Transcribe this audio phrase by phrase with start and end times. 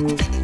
[0.00, 0.39] move.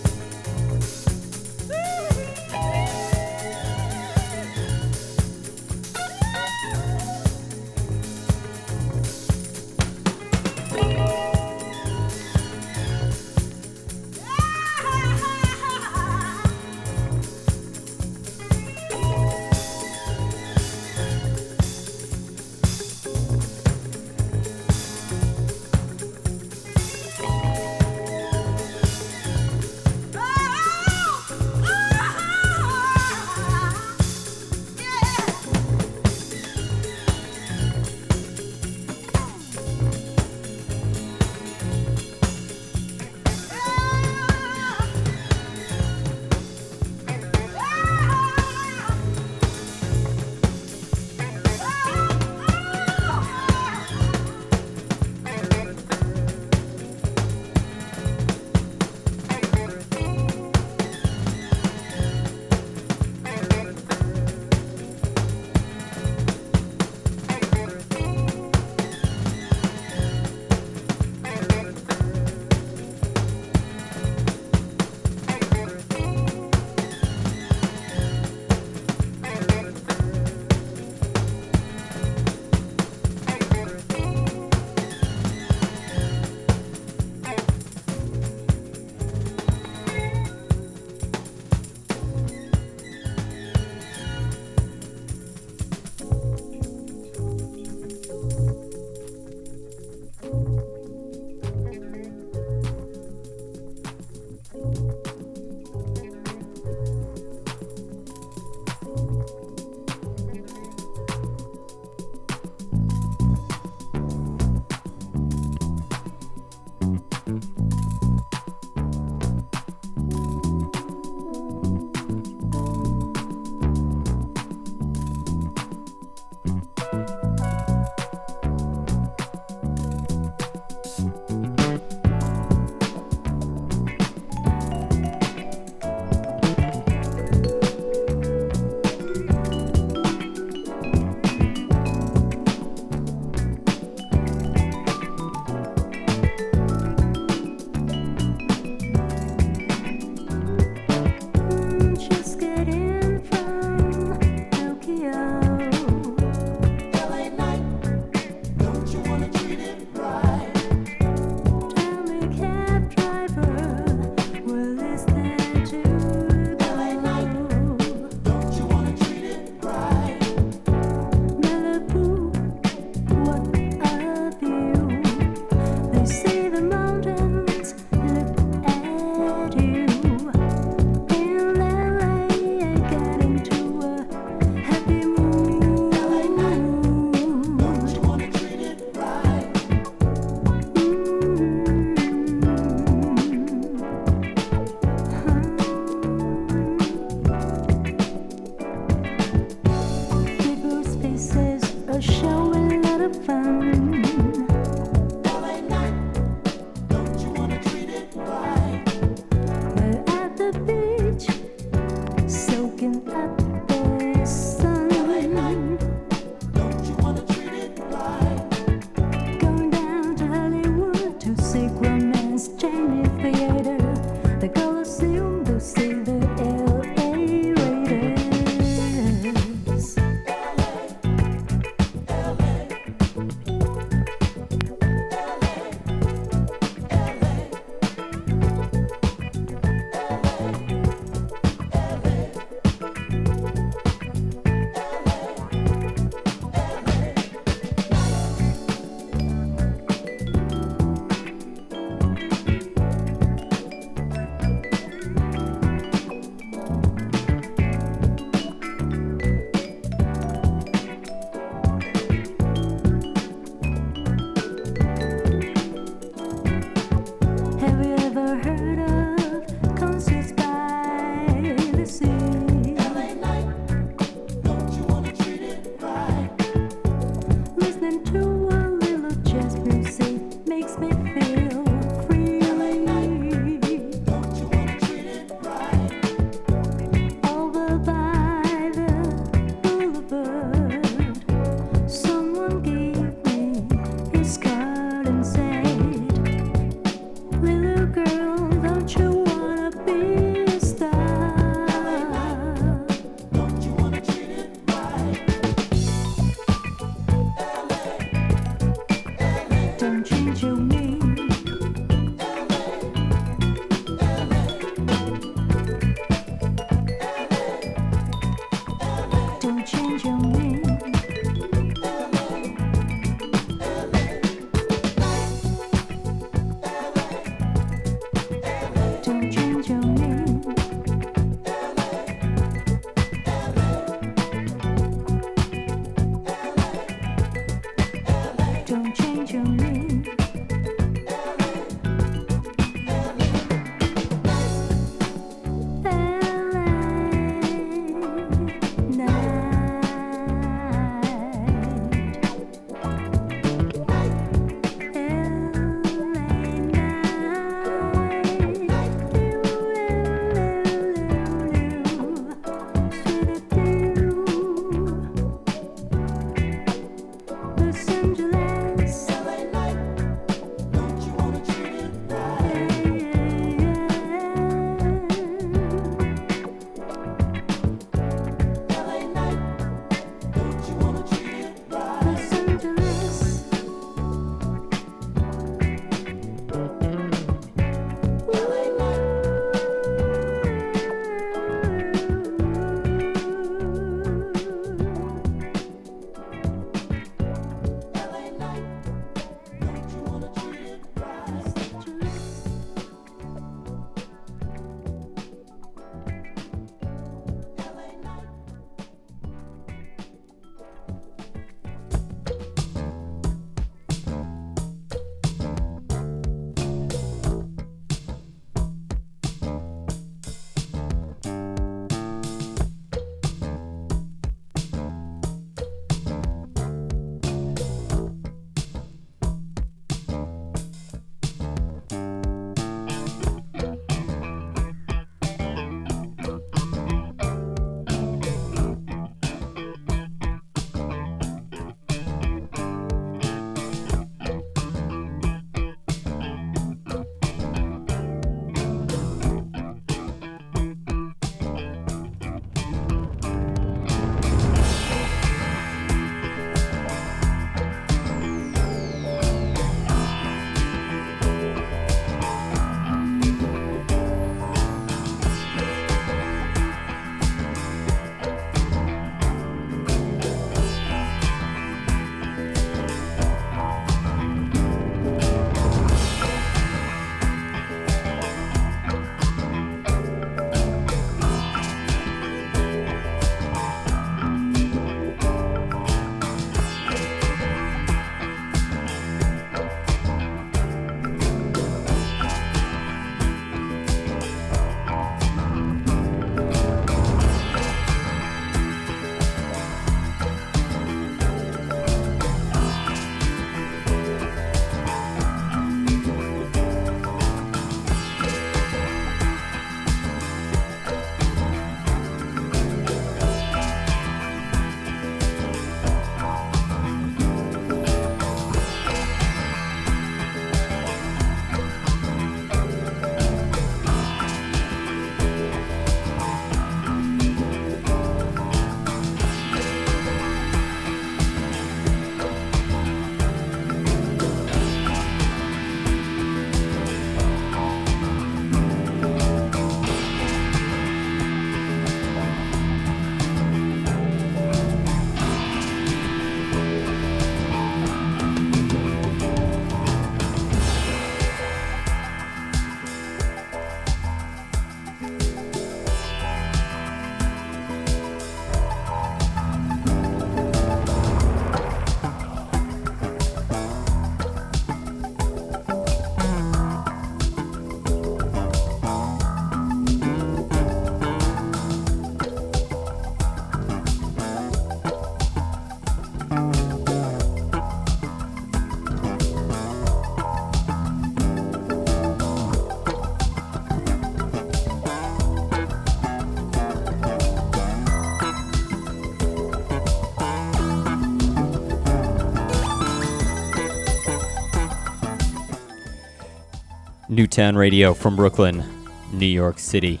[597.12, 598.64] Newtown Radio from Brooklyn,
[599.12, 600.00] New York City.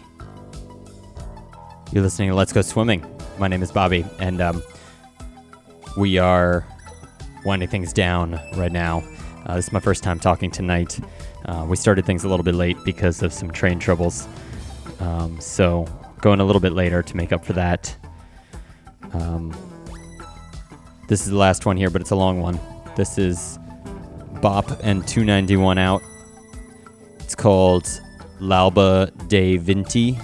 [1.92, 3.04] You're listening to Let's Go Swimming.
[3.38, 4.62] My name is Bobby, and um,
[5.98, 6.66] we are
[7.44, 9.04] winding things down right now.
[9.44, 10.98] Uh, this is my first time talking tonight.
[11.44, 14.26] Uh, we started things a little bit late because of some train troubles,
[15.00, 15.86] um, so
[16.22, 17.94] going a little bit later to make up for that.
[19.12, 19.54] Um,
[21.08, 22.58] this is the last one here, but it's a long one.
[22.96, 23.58] This is
[24.40, 26.02] Bop and 291 out.
[27.42, 28.00] Called
[28.38, 30.16] L'Alba dei Vinti.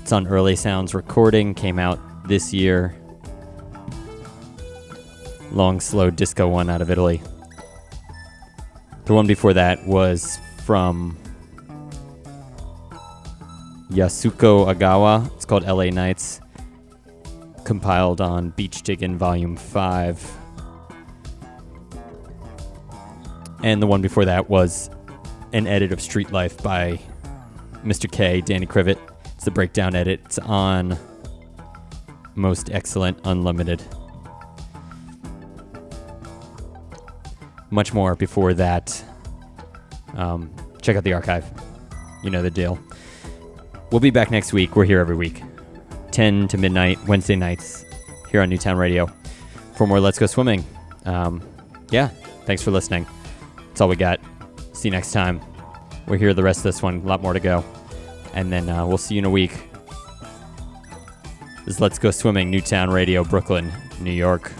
[0.00, 2.94] It's on Early Sounds Recording, came out this year.
[5.50, 7.20] Long, slow disco one out of Italy.
[9.06, 11.18] The one before that was from
[13.90, 15.26] Yasuko Agawa.
[15.34, 16.40] It's called LA Nights,
[17.64, 20.38] compiled on Beach Diggin' Volume 5.
[23.64, 24.90] And the one before that was
[25.54, 26.98] an edit of Street Life by
[27.84, 28.10] Mr.
[28.10, 28.98] K, Danny Krivit.
[29.36, 30.20] It's the breakdown edit.
[30.24, 30.98] It's on
[32.34, 33.80] Most Excellent Unlimited.
[37.70, 39.02] Much more before that.
[40.16, 40.50] Um,
[40.82, 41.44] check out the archive.
[42.24, 42.76] You know the deal.
[43.92, 44.74] We'll be back next week.
[44.74, 45.40] We're here every week,
[46.10, 47.84] 10 to midnight, Wednesday nights,
[48.32, 49.08] here on Newtown Radio
[49.76, 50.64] for more Let's Go Swimming.
[51.04, 51.40] Um,
[51.90, 52.08] yeah,
[52.44, 53.06] thanks for listening.
[53.68, 54.18] That's all we got.
[54.74, 55.40] See you next time.
[56.06, 56.96] We're here the rest of this one.
[56.96, 57.64] A lot more to go.
[58.34, 59.52] And then uh, we'll see you in a week.
[61.64, 64.52] This is Let's Go Swimming, Newtown Radio, Brooklyn, New York.